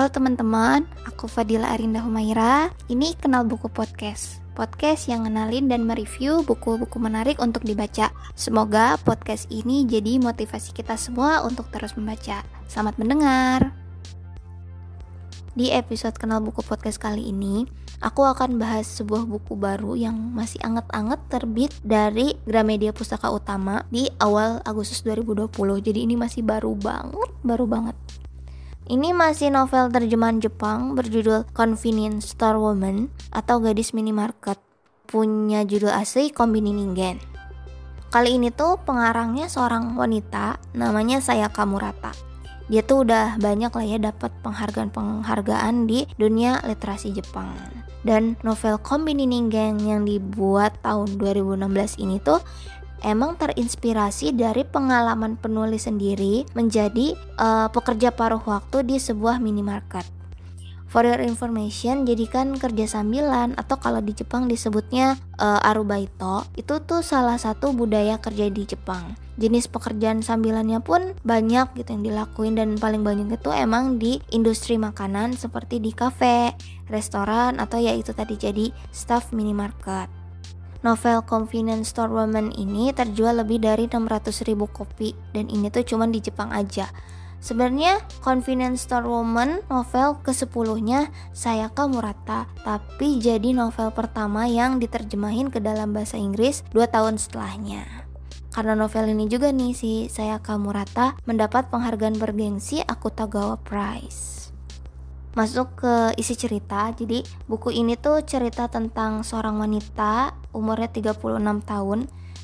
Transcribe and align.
Halo 0.00 0.16
teman-teman, 0.16 0.88
aku 1.04 1.28
Fadila 1.28 1.76
Arinda 1.76 2.00
Humaira. 2.00 2.72
Ini 2.88 3.20
Kenal 3.20 3.44
Buku 3.44 3.68
Podcast. 3.68 4.40
Podcast 4.56 5.12
yang 5.12 5.28
ngenalin 5.28 5.68
dan 5.68 5.84
mereview 5.84 6.40
buku-buku 6.40 6.96
menarik 6.96 7.36
untuk 7.36 7.68
dibaca. 7.68 8.08
Semoga 8.32 8.96
podcast 9.04 9.44
ini 9.52 9.84
jadi 9.84 10.16
motivasi 10.16 10.72
kita 10.72 10.96
semua 10.96 11.44
untuk 11.44 11.68
terus 11.68 11.92
membaca. 12.00 12.40
Selamat 12.64 12.96
mendengar. 12.96 13.76
Di 15.52 15.68
episode 15.68 16.16
Kenal 16.16 16.40
Buku 16.40 16.64
Podcast 16.64 16.96
kali 16.96 17.28
ini, 17.28 17.68
aku 18.00 18.24
akan 18.24 18.56
bahas 18.56 18.88
sebuah 18.88 19.28
buku 19.28 19.52
baru 19.52 20.00
yang 20.00 20.16
masih 20.16 20.64
anget-anget 20.64 21.20
terbit 21.28 21.76
dari 21.84 22.40
Gramedia 22.48 22.96
Pustaka 22.96 23.28
Utama 23.28 23.84
di 23.92 24.08
awal 24.16 24.64
Agustus 24.64 25.04
2020. 25.04 25.52
Jadi 25.84 26.08
ini 26.08 26.16
masih 26.16 26.40
baru 26.40 26.72
banget, 26.72 27.28
baru 27.44 27.68
banget. 27.68 28.20
Ini 28.90 29.14
masih 29.14 29.54
novel 29.54 29.86
terjemahan 29.86 30.42
Jepang 30.42 30.98
berjudul 30.98 31.46
Convenience 31.54 32.34
Store 32.34 32.58
Woman 32.58 33.06
atau 33.30 33.62
Gadis 33.62 33.94
Minimarket. 33.94 34.58
Punya 35.06 35.62
judul 35.62 35.94
asli 35.94 36.34
Kombini 36.34 36.74
Ningen. 36.74 37.22
Kali 38.10 38.34
ini 38.34 38.50
tuh 38.50 38.82
pengarangnya 38.82 39.46
seorang 39.46 39.94
wanita 39.94 40.58
namanya 40.74 41.22
Sayaka 41.22 41.62
Murata. 41.70 42.10
Dia 42.66 42.82
tuh 42.82 43.06
udah 43.06 43.38
banyak 43.38 43.70
lah 43.70 43.86
ya 43.86 43.98
dapat 44.10 44.34
penghargaan-penghargaan 44.42 45.86
di 45.86 46.10
dunia 46.18 46.58
literasi 46.66 47.14
Jepang. 47.14 47.54
Dan 48.02 48.34
novel 48.42 48.74
Kombini 48.82 49.22
Ningen 49.22 49.78
yang 49.86 50.02
dibuat 50.02 50.74
tahun 50.82 51.14
2016 51.14 52.02
ini 52.02 52.18
tuh 52.18 52.42
emang 53.02 53.36
terinspirasi 53.36 54.32
dari 54.36 54.64
pengalaman 54.64 55.36
penulis 55.36 55.84
sendiri 55.88 56.48
menjadi 56.52 57.16
uh, 57.40 57.68
pekerja 57.72 58.12
paruh 58.12 58.42
waktu 58.44 58.84
di 58.86 58.96
sebuah 59.00 59.38
minimarket. 59.38 60.20
For 60.90 61.06
your 61.06 61.22
information, 61.22 62.02
jadikan 62.02 62.58
kerja 62.58 62.98
sambilan 62.98 63.54
atau 63.54 63.78
kalau 63.78 64.02
di 64.02 64.10
Jepang 64.10 64.50
disebutnya 64.50 65.14
uh, 65.38 65.62
arubaito, 65.62 66.50
itu 66.58 66.82
tuh 66.82 66.98
salah 67.06 67.38
satu 67.38 67.70
budaya 67.70 68.18
kerja 68.18 68.50
di 68.50 68.66
Jepang. 68.66 69.14
Jenis 69.38 69.70
pekerjaan 69.70 70.18
sambilannya 70.18 70.82
pun 70.82 71.14
banyak 71.22 71.78
gitu 71.78 71.94
yang 71.94 72.02
dilakuin 72.02 72.58
dan 72.58 72.74
paling 72.74 73.06
banyak 73.06 73.30
itu 73.30 73.54
emang 73.54 74.02
di 74.02 74.18
industri 74.34 74.82
makanan 74.82 75.38
seperti 75.38 75.78
di 75.78 75.94
kafe, 75.94 76.58
restoran 76.90 77.62
atau 77.62 77.78
ya 77.78 77.94
itu 77.94 78.10
tadi 78.10 78.34
jadi 78.34 78.74
staff 78.90 79.30
minimarket. 79.30 80.19
Novel 80.80 81.20
Convenience 81.28 81.92
Store 81.92 82.08
Woman 82.08 82.56
ini 82.56 82.88
terjual 82.96 83.44
lebih 83.44 83.60
dari 83.60 83.84
600 83.84 84.32
ribu 84.48 84.64
kopi 84.64 85.12
dan 85.36 85.52
ini 85.52 85.68
tuh 85.68 85.84
cuma 85.84 86.08
di 86.08 86.24
Jepang 86.24 86.48
aja. 86.56 86.88
Sebenarnya 87.40 88.00
Convenience 88.20 88.88
Store 88.88 89.04
Woman 89.04 89.64
novel 89.68 90.20
ke-10-nya 90.24 91.08
Sayaka 91.32 91.88
Murata, 91.88 92.48
tapi 92.64 93.16
jadi 93.16 93.56
novel 93.56 93.92
pertama 93.96 94.44
yang 94.44 94.76
diterjemahin 94.76 95.48
ke 95.48 95.60
dalam 95.60 95.96
bahasa 95.96 96.20
Inggris 96.20 96.64
2 96.76 96.84
tahun 96.88 97.16
setelahnya. 97.16 97.84
Karena 98.52 98.76
novel 98.76 99.12
ini 99.16 99.24
juga 99.28 99.52
nih 99.52 99.72
si 99.72 99.92
Sayaka 100.12 100.60
Murata 100.60 101.16
mendapat 101.24 101.72
penghargaan 101.72 102.20
bergengsi 102.20 102.84
Akutagawa 102.84 103.56
Prize 103.64 104.49
masuk 105.34 105.78
ke 105.78 105.94
isi 106.18 106.34
cerita. 106.34 106.90
Jadi 106.90 107.22
buku 107.46 107.70
ini 107.74 107.94
tuh 107.94 108.22
cerita 108.26 108.66
tentang 108.66 109.22
seorang 109.22 109.58
wanita 109.62 110.34
umurnya 110.54 110.90
36 110.90 111.40
tahun 111.66 111.98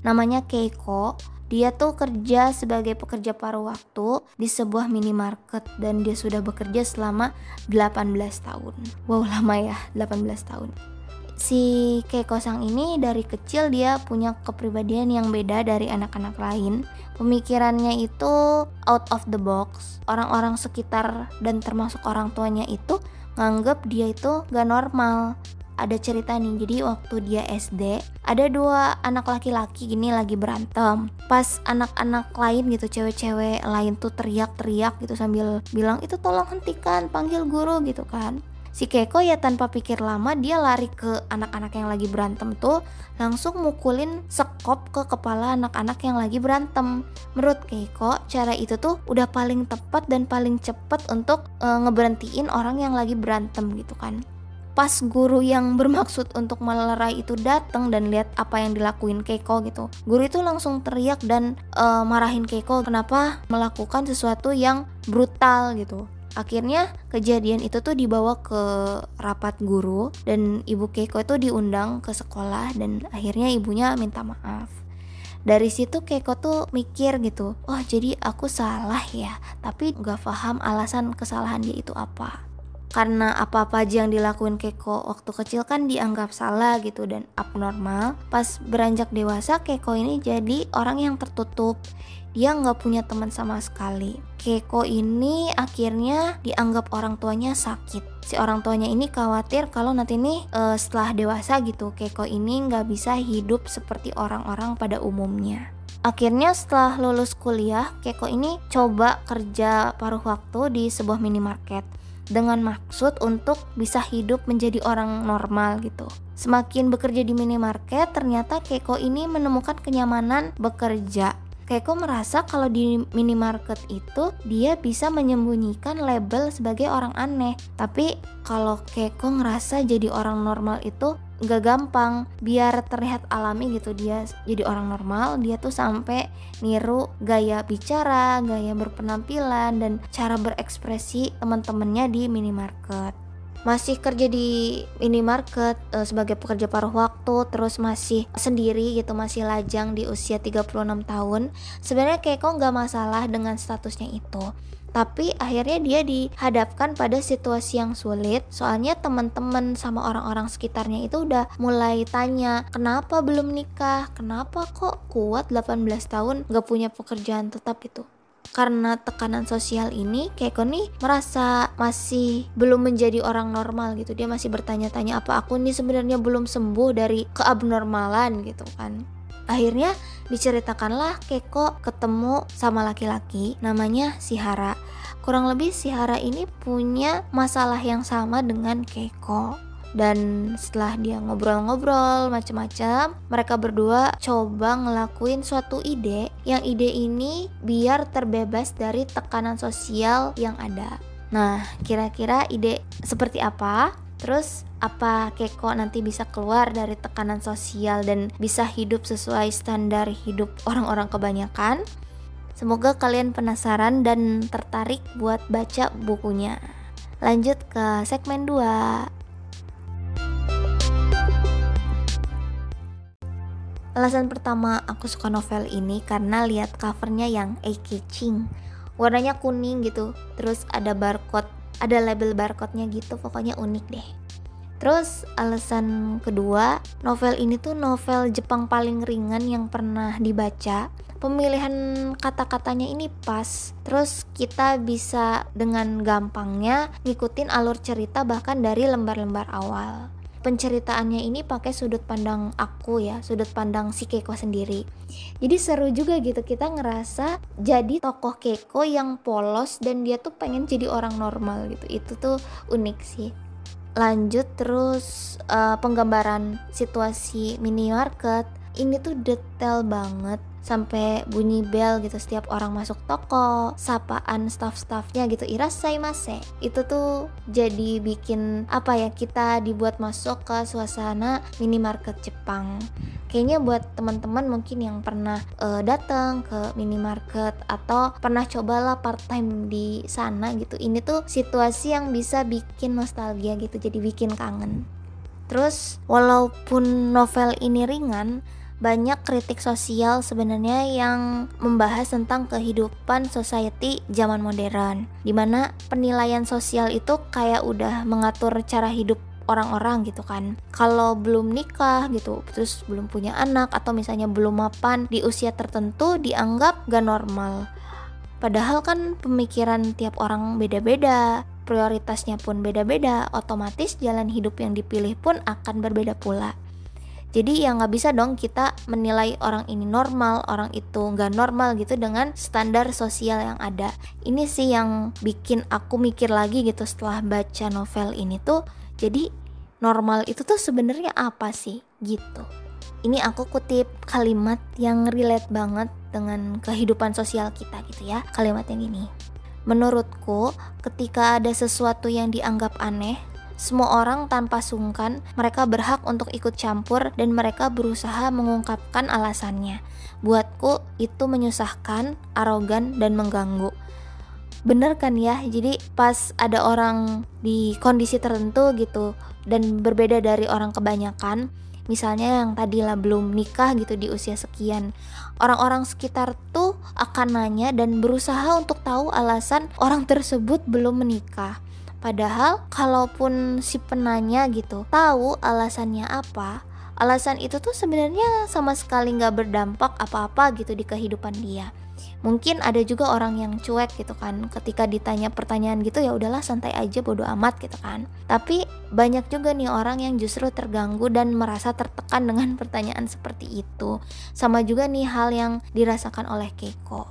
namanya 0.06 0.44
Keiko. 0.46 1.18
Dia 1.46 1.70
tuh 1.70 1.94
kerja 1.94 2.50
sebagai 2.50 2.98
pekerja 2.98 3.30
paruh 3.30 3.70
waktu 3.70 4.18
di 4.34 4.50
sebuah 4.50 4.90
minimarket 4.90 5.62
dan 5.78 6.02
dia 6.02 6.18
sudah 6.18 6.42
bekerja 6.42 6.82
selama 6.82 7.30
18 7.70 8.10
tahun. 8.42 8.74
Wow, 9.06 9.22
lama 9.30 9.54
ya, 9.54 9.78
18 9.94 10.26
tahun 10.42 10.95
si 11.36 11.62
Keiko 12.08 12.40
Sang 12.40 12.64
ini 12.64 12.96
dari 12.96 13.22
kecil 13.22 13.68
dia 13.68 14.00
punya 14.00 14.34
kepribadian 14.42 15.12
yang 15.12 15.28
beda 15.28 15.62
dari 15.62 15.86
anak-anak 15.92 16.34
lain. 16.40 16.88
Pemikirannya 17.16 18.00
itu 18.00 18.64
out 18.66 19.06
of 19.12 19.24
the 19.28 19.40
box. 19.40 20.00
Orang-orang 20.08 20.56
sekitar 20.56 21.28
dan 21.40 21.60
termasuk 21.60 22.00
orang 22.04 22.32
tuanya 22.32 22.64
itu 22.68 23.00
nganggep 23.36 23.84
dia 23.88 24.12
itu 24.12 24.44
gak 24.48 24.68
normal. 24.68 25.36
Ada 25.76 26.00
cerita 26.00 26.32
nih, 26.40 26.56
jadi 26.56 26.88
waktu 26.88 27.14
dia 27.20 27.44
SD 27.52 28.00
ada 28.24 28.48
dua 28.48 28.96
anak 29.04 29.28
laki-laki 29.28 29.92
gini 29.92 30.08
lagi 30.08 30.32
berantem. 30.32 31.12
Pas 31.28 31.60
anak-anak 31.68 32.32
lain 32.32 32.72
gitu, 32.72 32.88
cewek-cewek 32.88 33.60
lain 33.60 33.92
tuh 34.00 34.08
teriak-teriak 34.08 34.96
gitu 35.04 35.12
sambil 35.12 35.60
bilang 35.76 36.00
itu 36.00 36.16
tolong 36.16 36.48
hentikan, 36.48 37.12
panggil 37.12 37.44
guru 37.44 37.84
gitu 37.84 38.08
kan 38.08 38.40
si 38.76 38.84
Keiko 38.84 39.24
ya 39.24 39.40
tanpa 39.40 39.72
pikir 39.72 40.04
lama 40.04 40.36
dia 40.36 40.60
lari 40.60 40.92
ke 40.92 41.24
anak-anak 41.32 41.72
yang 41.72 41.88
lagi 41.88 42.04
berantem 42.12 42.52
tuh 42.60 42.84
langsung 43.16 43.56
mukulin 43.64 44.20
sekop 44.28 44.92
ke 44.92 45.08
kepala 45.08 45.56
anak-anak 45.56 45.96
yang 46.04 46.20
lagi 46.20 46.36
berantem. 46.36 47.00
Menurut 47.32 47.64
Keiko, 47.64 48.20
cara 48.28 48.52
itu 48.52 48.76
tuh 48.76 49.00
udah 49.08 49.24
paling 49.32 49.64
tepat 49.64 50.04
dan 50.12 50.28
paling 50.28 50.60
cepet 50.60 51.00
untuk 51.08 51.48
e, 51.64 51.64
ngeberhentiin 51.64 52.52
orang 52.52 52.76
yang 52.76 52.92
lagi 52.92 53.16
berantem 53.16 53.72
gitu 53.80 53.96
kan. 53.96 54.20
Pas 54.76 54.92
guru 55.08 55.40
yang 55.40 55.72
bermaksud 55.80 56.36
untuk 56.36 56.60
melerai 56.60 57.16
itu 57.16 57.32
datang 57.40 57.88
dan 57.88 58.12
lihat 58.12 58.28
apa 58.36 58.60
yang 58.60 58.76
dilakuin 58.76 59.24
Keiko 59.24 59.64
gitu. 59.64 59.88
Guru 60.04 60.28
itu 60.28 60.44
langsung 60.44 60.84
teriak 60.84 61.24
dan 61.24 61.56
e, 61.72 61.84
marahin 62.04 62.44
Keiko 62.44 62.84
kenapa 62.84 63.40
melakukan 63.48 64.04
sesuatu 64.04 64.52
yang 64.52 64.84
brutal 65.08 65.72
gitu 65.80 66.04
akhirnya 66.36 66.92
kejadian 67.08 67.64
itu 67.64 67.80
tuh 67.80 67.96
dibawa 67.96 68.38
ke 68.44 68.62
rapat 69.16 69.56
guru 69.64 70.12
dan 70.28 70.60
ibu 70.68 70.92
Keiko 70.92 71.24
itu 71.24 71.40
diundang 71.40 72.04
ke 72.04 72.12
sekolah 72.12 72.76
dan 72.76 73.08
akhirnya 73.10 73.48
ibunya 73.48 73.96
minta 73.96 74.20
maaf. 74.20 74.68
Dari 75.46 75.72
situ 75.72 76.04
Keiko 76.04 76.36
tuh 76.36 76.68
mikir 76.76 77.16
gitu 77.24 77.56
oh 77.56 77.80
jadi 77.88 78.20
aku 78.20 78.46
salah 78.52 79.02
ya? 79.16 79.40
Tapi 79.64 79.96
gak 79.96 80.20
paham 80.20 80.60
alasan 80.60 81.16
kesalahan 81.16 81.64
dia 81.64 81.74
itu 81.74 81.96
apa. 81.96 82.44
Karena 82.92 83.34
apa-apa 83.34 83.84
aja 83.84 84.04
yang 84.04 84.12
dilakuin 84.12 84.60
Keiko 84.60 85.08
waktu 85.08 85.30
kecil 85.32 85.62
kan 85.64 85.88
dianggap 85.88 86.32
salah 86.32 86.80
gitu 86.80 87.04
dan 87.08 87.28
abnormal 87.36 88.16
pas 88.28 88.60
beranjak 88.62 89.08
dewasa 89.12 89.60
Keiko 89.64 89.96
ini 89.96 90.20
jadi 90.20 90.68
orang 90.76 91.00
yang 91.00 91.14
tertutup 91.16 91.80
dia 92.36 92.52
nggak 92.52 92.84
punya 92.84 93.00
teman 93.00 93.32
sama 93.32 93.56
sekali. 93.64 94.20
Keiko 94.36 94.84
ini 94.84 95.48
akhirnya 95.56 96.36
dianggap 96.44 96.92
orang 96.92 97.16
tuanya 97.16 97.56
sakit. 97.56 98.28
Si 98.28 98.36
orang 98.36 98.60
tuanya 98.60 98.92
ini 98.92 99.08
khawatir 99.08 99.72
kalau 99.72 99.96
nanti 99.96 100.20
nih 100.20 100.44
uh, 100.52 100.76
setelah 100.76 101.16
dewasa 101.16 101.64
gitu, 101.64 101.96
Keiko 101.96 102.28
ini 102.28 102.68
nggak 102.68 102.92
bisa 102.92 103.16
hidup 103.16 103.64
seperti 103.72 104.12
orang-orang 104.12 104.76
pada 104.76 105.00
umumnya. 105.00 105.72
Akhirnya 106.04 106.52
setelah 106.52 107.00
lulus 107.00 107.32
kuliah, 107.32 107.96
Keiko 108.04 108.28
ini 108.28 108.60
coba 108.68 109.24
kerja 109.24 109.96
paruh 109.96 110.20
waktu 110.20 110.70
di 110.70 110.84
sebuah 110.92 111.18
minimarket 111.18 111.82
dengan 112.28 112.60
maksud 112.60 113.22
untuk 113.24 113.56
bisa 113.80 114.02
hidup 114.04 114.44
menjadi 114.44 114.84
orang 114.84 115.24
normal 115.24 115.80
gitu. 115.80 116.04
Semakin 116.36 116.92
bekerja 116.92 117.24
di 117.24 117.32
minimarket, 117.32 118.12
ternyata 118.12 118.60
Keiko 118.60 119.00
ini 119.00 119.24
menemukan 119.24 119.80
kenyamanan 119.80 120.52
bekerja 120.60 121.45
Keiko 121.66 121.98
merasa 121.98 122.46
kalau 122.46 122.70
di 122.70 123.02
minimarket 123.10 123.82
itu 123.90 124.30
dia 124.46 124.78
bisa 124.78 125.10
menyembunyikan 125.10 125.98
label 125.98 126.54
sebagai 126.54 126.86
orang 126.86 127.10
aneh. 127.18 127.58
Tapi 127.74 128.14
kalau 128.46 128.78
Keiko 128.86 129.34
ngerasa 129.34 129.82
jadi 129.82 130.06
orang 130.14 130.46
normal 130.46 130.78
itu 130.86 131.18
gak 131.42 131.66
gampang 131.66 132.24
biar 132.40 132.80
terlihat 132.88 133.28
alami 133.28 133.76
gitu 133.76 133.92
dia 133.92 134.24
jadi 134.48 134.64
orang 134.64 134.88
normal 134.88 135.36
dia 135.36 135.60
tuh 135.60 135.68
sampai 135.68 136.32
niru 136.64 137.12
gaya 137.20 137.60
bicara 137.60 138.40
gaya 138.40 138.72
berpenampilan 138.72 139.76
dan 139.76 139.92
cara 140.08 140.40
berekspresi 140.40 141.36
teman-temannya 141.36 142.08
di 142.08 142.22
minimarket 142.32 143.25
masih 143.62 143.96
kerja 143.96 144.26
di 144.28 144.82
minimarket 144.98 145.78
uh, 145.94 146.04
sebagai 146.04 146.36
pekerja 146.36 146.68
paruh 146.68 146.92
waktu 146.92 147.48
terus 147.48 147.80
masih 147.80 148.28
sendiri 148.36 148.98
gitu 148.98 149.14
masih 149.16 149.46
lajang 149.46 149.94
di 149.94 150.04
usia 150.04 150.36
36 150.42 150.74
tahun. 151.06 151.54
Sebenarnya 151.80 152.20
Keiko 152.20 152.58
nggak 152.58 152.74
masalah 152.74 153.24
dengan 153.30 153.56
statusnya 153.56 154.12
itu 154.12 154.44
tapi 154.96 155.36
akhirnya 155.36 155.76
dia 155.84 156.00
dihadapkan 156.00 156.96
pada 156.96 157.20
situasi 157.20 157.84
yang 157.84 157.92
sulit. 157.92 158.48
Soalnya 158.48 158.96
teman-teman 158.96 159.76
sama 159.76 160.08
orang-orang 160.08 160.48
sekitarnya 160.48 161.04
itu 161.04 161.28
udah 161.28 161.52
mulai 161.60 162.08
tanya 162.08 162.64
kenapa 162.72 163.20
belum 163.20 163.52
nikah? 163.52 164.08
Kenapa 164.16 164.64
kok 164.72 165.04
kuat 165.12 165.52
18 165.52 165.84
tahun 166.08 166.36
gak 166.48 166.64
punya 166.64 166.88
pekerjaan 166.88 167.52
tetap? 167.52 167.76
itu 167.84 168.15
karena 168.54 169.00
tekanan 169.00 169.48
sosial 169.48 169.90
ini 169.90 170.30
Keiko 170.34 170.62
nih 170.66 170.90
merasa 171.00 171.70
masih 171.80 172.46
belum 172.54 172.86
menjadi 172.86 173.22
orang 173.22 173.50
normal 173.50 173.98
gitu 173.98 174.12
dia 174.12 174.28
masih 174.30 174.52
bertanya-tanya 174.52 175.24
apa 175.24 175.42
aku 175.42 175.58
nih 175.58 175.74
sebenarnya 175.74 176.20
belum 176.20 176.44
sembuh 176.44 176.90
dari 176.94 177.26
keabnormalan 177.34 178.44
gitu 178.46 178.66
kan 178.78 179.16
Akhirnya 179.46 179.94
diceritakanlah 180.26 181.22
Keko 181.30 181.78
ketemu 181.78 182.42
sama 182.50 182.82
laki-laki 182.82 183.54
namanya 183.62 184.18
Sihara. 184.18 184.74
Kurang 185.22 185.46
lebih 185.46 185.70
Sihara 185.70 186.18
ini 186.18 186.50
punya 186.62 187.22
masalah 187.30 187.78
yang 187.78 188.02
sama 188.02 188.42
dengan 188.42 188.82
Keiko. 188.82 189.65
Dan 189.96 190.52
setelah 190.60 191.00
dia 191.00 191.16
ngobrol-ngobrol 191.16 192.28
macam-macam, 192.28 193.16
mereka 193.32 193.56
berdua 193.56 194.12
coba 194.20 194.76
ngelakuin 194.76 195.40
suatu 195.40 195.80
ide 195.80 196.28
yang 196.44 196.60
ide 196.60 196.84
ini 196.84 197.48
biar 197.64 198.04
terbebas 198.12 198.76
dari 198.76 199.08
tekanan 199.08 199.56
sosial 199.56 200.36
yang 200.36 200.52
ada. 200.60 201.00
Nah, 201.32 201.64
kira-kira 201.80 202.44
ide 202.52 202.84
seperti 203.00 203.40
apa? 203.40 203.96
Terus 204.20 204.68
apa 204.84 205.32
Keko 205.32 205.72
nanti 205.72 206.04
bisa 206.04 206.28
keluar 206.28 206.76
dari 206.76 206.92
tekanan 207.00 207.40
sosial 207.40 208.04
dan 208.04 208.28
bisa 208.36 208.68
hidup 208.68 209.08
sesuai 209.08 209.48
standar 209.48 210.12
hidup 210.12 210.52
orang-orang 210.68 211.08
kebanyakan? 211.08 211.80
Semoga 212.52 212.96
kalian 213.00 213.32
penasaran 213.32 214.04
dan 214.04 214.44
tertarik 214.44 215.00
buat 215.16 215.40
baca 215.48 215.88
bukunya. 216.04 216.60
Lanjut 217.24 217.56
ke 217.72 218.04
segmen 218.04 218.44
2. 218.44 219.25
Alasan 223.96 224.28
pertama 224.28 224.84
aku 224.84 225.08
suka 225.08 225.32
novel 225.32 225.64
ini 225.72 226.04
karena 226.04 226.44
lihat 226.44 226.76
covernya 226.76 227.32
yang 227.32 227.56
eye-catching. 227.64 228.44
Warnanya 229.00 229.40
kuning 229.40 229.80
gitu, 229.80 230.12
terus 230.36 230.68
ada 230.68 230.92
barcode 230.92 231.48
ada 231.80 232.00
label 232.00 232.32
barcode-nya 232.32 232.88
gitu 232.88 233.20
pokoknya 233.20 233.52
unik 233.60 233.84
deh 233.92 234.08
Terus 234.76 235.24
alasan 235.40 236.20
kedua, 236.20 236.84
novel 237.00 237.40
ini 237.40 237.56
tuh 237.56 237.72
novel 237.72 238.28
Jepang 238.28 238.68
paling 238.68 239.00
ringan 239.08 239.40
yang 239.48 239.72
pernah 239.72 240.20
dibaca. 240.20 240.92
Pemilihan 241.16 241.72
kata-katanya 242.20 242.84
ini 242.84 243.08
pas. 243.24 243.72
Terus 243.88 244.28
kita 244.36 244.76
bisa 244.76 245.48
dengan 245.56 246.04
gampangnya 246.04 246.92
ngikutin 247.08 247.48
alur 247.48 247.80
cerita 247.80 248.28
bahkan 248.28 248.60
dari 248.60 248.84
lembar-lembar 248.84 249.48
awal 249.48 250.12
penceritaannya 250.46 251.26
ini 251.26 251.42
pakai 251.42 251.74
sudut 251.74 252.06
pandang 252.06 252.54
aku 252.54 253.02
ya, 253.02 253.18
sudut 253.18 253.50
pandang 253.50 253.90
si 253.90 254.06
Keiko 254.06 254.38
sendiri. 254.38 254.86
Jadi 255.42 255.56
seru 255.58 255.90
juga 255.90 256.22
gitu 256.22 256.46
kita 256.46 256.70
ngerasa 256.70 257.42
jadi 257.58 257.98
tokoh 257.98 258.38
Keiko 258.38 258.86
yang 258.86 259.18
polos 259.18 259.82
dan 259.82 260.06
dia 260.06 260.22
tuh 260.22 260.30
pengen 260.38 260.70
jadi 260.70 260.86
orang 260.86 261.18
normal 261.18 261.66
gitu. 261.74 261.86
Itu 261.90 262.12
tuh 262.14 262.38
unik 262.70 262.98
sih. 263.02 263.34
Lanjut 263.98 264.46
terus 264.54 265.34
uh, 265.50 265.74
penggambaran 265.82 266.62
situasi 266.70 267.58
minimarket 267.58 268.46
ini 268.78 269.02
tuh 269.02 269.18
detail 269.18 269.82
banget 269.82 270.38
sampai 270.66 271.22
bunyi 271.30 271.62
bel 271.62 272.02
gitu 272.02 272.18
setiap 272.18 272.50
orang 272.50 272.74
masuk 272.74 272.98
toko 273.06 273.78
sapaan 273.78 274.50
staff-staffnya 274.50 275.30
gitu 275.30 275.46
mase 276.02 276.42
itu 276.58 276.82
tuh 276.82 277.30
jadi 277.46 278.02
bikin 278.02 278.66
apa 278.66 278.98
ya 278.98 279.14
kita 279.14 279.62
dibuat 279.62 280.02
masuk 280.02 280.42
ke 280.42 280.66
suasana 280.66 281.46
minimarket 281.62 282.18
Jepang. 282.18 282.82
Kayaknya 283.26 283.58
buat 283.62 283.82
teman-teman 283.98 284.46
mungkin 284.46 284.78
yang 284.80 284.98
pernah 285.02 285.42
uh, 285.58 285.82
datang 285.82 286.46
ke 286.46 286.74
minimarket 286.78 287.54
atau 287.66 288.14
pernah 288.18 288.46
cobalah 288.46 289.02
part 289.02 289.20
time 289.26 289.70
di 289.70 290.02
sana 290.06 290.54
gitu. 290.54 290.78
Ini 290.78 291.02
tuh 291.02 291.26
situasi 291.26 291.94
yang 291.94 292.14
bisa 292.14 292.46
bikin 292.46 292.94
nostalgia 292.94 293.58
gitu 293.58 293.76
jadi 293.78 293.98
bikin 293.98 294.34
kangen. 294.34 294.86
Terus 295.46 296.02
walaupun 296.10 297.14
novel 297.14 297.54
ini 297.62 297.86
ringan 297.86 298.42
banyak 298.76 299.16
kritik 299.24 299.56
sosial 299.56 300.20
sebenarnya 300.20 300.84
yang 300.92 301.48
membahas 301.64 302.12
tentang 302.12 302.44
kehidupan 302.44 303.24
society 303.24 304.04
zaman 304.12 304.44
modern 304.44 305.08
di 305.24 305.32
mana 305.32 305.72
penilaian 305.88 306.44
sosial 306.44 306.92
itu 306.92 307.16
kayak 307.32 307.64
udah 307.64 308.04
mengatur 308.04 308.52
cara 308.68 308.92
hidup 308.92 309.16
orang-orang 309.48 310.04
gitu 310.04 310.20
kan. 310.20 310.60
Kalau 310.74 311.16
belum 311.16 311.56
nikah 311.56 312.12
gitu 312.12 312.44
terus 312.52 312.84
belum 312.84 313.08
punya 313.08 313.32
anak 313.38 313.72
atau 313.72 313.96
misalnya 313.96 314.28
belum 314.28 314.60
mapan 314.60 315.08
di 315.08 315.24
usia 315.24 315.56
tertentu 315.56 316.20
dianggap 316.20 316.84
gak 316.90 317.06
normal. 317.06 317.70
Padahal 318.36 318.84
kan 318.84 319.16
pemikiran 319.16 319.96
tiap 319.96 320.20
orang 320.20 320.60
beda-beda 320.60 321.48
prioritasnya 321.64 322.36
pun 322.36 322.60
beda-beda 322.60 323.26
otomatis 323.32 323.96
jalan 323.98 324.28
hidup 324.28 324.60
yang 324.60 324.76
dipilih 324.76 325.16
pun 325.18 325.40
akan 325.48 325.82
berbeda 325.82 326.14
pula 326.14 326.54
jadi 327.36 327.68
ya 327.68 327.76
nggak 327.76 327.92
bisa 327.92 328.16
dong 328.16 328.32
kita 328.32 328.72
menilai 328.88 329.36
orang 329.44 329.68
ini 329.68 329.84
normal 329.84 330.40
orang 330.48 330.72
itu 330.72 331.04
nggak 331.12 331.36
normal 331.36 331.76
gitu 331.76 331.92
dengan 332.00 332.32
standar 332.32 332.88
sosial 332.96 333.44
yang 333.44 333.58
ada. 333.60 333.92
Ini 334.24 334.48
sih 334.48 334.72
yang 334.72 335.12
bikin 335.20 335.60
aku 335.68 336.00
mikir 336.00 336.32
lagi 336.32 336.64
gitu 336.64 336.88
setelah 336.88 337.20
baca 337.20 337.68
novel 337.68 338.16
ini 338.16 338.40
tuh. 338.40 338.64
Jadi 338.96 339.28
normal 339.84 340.24
itu 340.24 340.48
tuh 340.48 340.56
sebenarnya 340.56 341.12
apa 341.12 341.52
sih? 341.52 341.84
Gitu. 342.00 342.40
Ini 343.04 343.20
aku 343.20 343.44
kutip 343.52 343.84
kalimat 344.08 344.56
yang 344.80 345.04
relate 345.12 345.52
banget 345.52 345.92
dengan 346.16 346.56
kehidupan 346.64 347.12
sosial 347.12 347.52
kita 347.52 347.84
gitu 347.92 348.16
ya. 348.16 348.24
Kalimat 348.32 348.64
yang 348.72 348.80
ini. 348.80 349.12
Menurutku 349.68 350.56
ketika 350.80 351.36
ada 351.36 351.52
sesuatu 351.52 352.08
yang 352.08 352.32
dianggap 352.32 352.80
aneh 352.80 353.20
semua 353.56 354.04
orang 354.04 354.28
tanpa 354.28 354.60
sungkan, 354.60 355.24
mereka 355.32 355.64
berhak 355.64 356.04
untuk 356.04 356.28
ikut 356.36 356.60
campur 356.60 357.16
dan 357.16 357.32
mereka 357.32 357.72
berusaha 357.72 358.28
mengungkapkan 358.28 359.08
alasannya. 359.08 359.80
Buatku 360.20 360.84
itu 361.00 361.24
menyusahkan, 361.24 362.20
arogan, 362.36 363.00
dan 363.00 363.16
mengganggu. 363.16 363.72
Bener 364.60 365.00
kan 365.00 365.16
ya? 365.16 365.40
Jadi 365.40 365.80
pas 365.96 366.36
ada 366.36 366.68
orang 366.68 367.24
di 367.40 367.72
kondisi 367.80 368.20
tertentu 368.20 368.76
gitu 368.76 369.16
dan 369.48 369.80
berbeda 369.80 370.20
dari 370.20 370.44
orang 370.44 370.76
kebanyakan, 370.76 371.48
misalnya 371.88 372.44
yang 372.44 372.58
tadilah 372.58 372.98
belum 372.98 373.32
nikah 373.32 373.72
gitu 373.78 373.96
di 373.96 374.10
usia 374.10 374.34
sekian 374.34 374.90
orang-orang 375.38 375.84
sekitar 375.86 376.34
tuh 376.50 376.74
akan 376.96 377.36
nanya 377.36 377.70
dan 377.70 378.02
berusaha 378.02 378.56
untuk 378.58 378.82
tahu 378.82 379.12
alasan 379.12 379.70
orang 379.78 380.04
tersebut 380.08 380.64
belum 380.66 381.04
menikah 381.04 381.62
Padahal 382.00 382.64
kalaupun 382.68 383.64
si 383.64 383.80
penanya 383.80 384.46
gitu 384.52 384.84
tahu 384.92 385.40
alasannya 385.40 386.04
apa, 386.06 386.62
alasan 386.96 387.40
itu 387.40 387.60
tuh 387.60 387.72
sebenarnya 387.72 388.48
sama 388.48 388.76
sekali 388.76 389.12
nggak 389.16 389.34
berdampak 389.44 389.96
apa-apa 390.00 390.52
gitu 390.56 390.72
di 390.76 390.84
kehidupan 390.84 391.34
dia. 391.40 391.72
Mungkin 392.24 392.60
ada 392.64 392.80
juga 392.82 393.12
orang 393.12 393.40
yang 393.40 393.52
cuek 393.60 393.96
gitu 393.96 394.12
kan 394.16 394.48
ketika 394.52 394.84
ditanya 394.88 395.30
pertanyaan 395.30 395.80
gitu 395.84 396.02
ya 396.02 396.12
udahlah 396.12 396.40
santai 396.40 396.72
aja 396.74 397.00
bodo 397.00 397.22
amat 397.22 397.60
gitu 397.60 397.76
kan. 397.80 398.08
Tapi 398.28 398.64
banyak 398.92 399.28
juga 399.28 399.52
nih 399.52 399.70
orang 399.70 400.02
yang 400.02 400.16
justru 400.20 400.48
terganggu 400.52 401.08
dan 401.12 401.32
merasa 401.36 401.72
tertekan 401.76 402.26
dengan 402.28 402.54
pertanyaan 402.60 403.06
seperti 403.08 403.64
itu. 403.64 404.00
Sama 404.36 404.64
juga 404.64 404.88
nih 404.88 405.06
hal 405.08 405.28
yang 405.32 405.52
dirasakan 405.72 406.28
oleh 406.28 406.52
Keiko. 406.56 407.08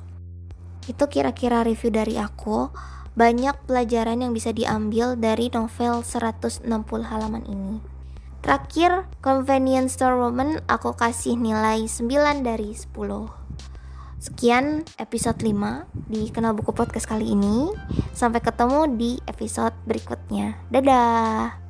Itu 0.85 1.09
kira-kira 1.09 1.65
review 1.65 1.89
dari 1.89 2.17
aku 2.21 2.69
banyak 3.15 3.55
pelajaran 3.63 4.21
yang 4.21 4.35
bisa 4.35 4.51
diambil 4.51 5.15
dari 5.15 5.47
novel 5.49 6.03
160 6.03 6.67
halaman 7.07 7.43
ini. 7.47 7.79
Terakhir, 8.45 9.09
Convenience 9.25 9.97
Store 9.97 10.21
Woman 10.21 10.61
aku 10.69 10.93
kasih 10.93 11.33
nilai 11.33 11.89
9 11.89 12.45
dari 12.45 12.77
10. 12.77 12.93
Sekian 14.21 14.85
episode 15.01 15.41
5 15.41 15.89
di 16.11 16.29
Kenal 16.29 16.53
Buku 16.53 16.69
Podcast 16.69 17.09
kali 17.09 17.33
ini. 17.33 17.73
Sampai 18.13 18.45
ketemu 18.45 18.85
di 18.93 19.17
episode 19.25 19.73
berikutnya. 19.89 20.61
Dadah! 20.69 21.64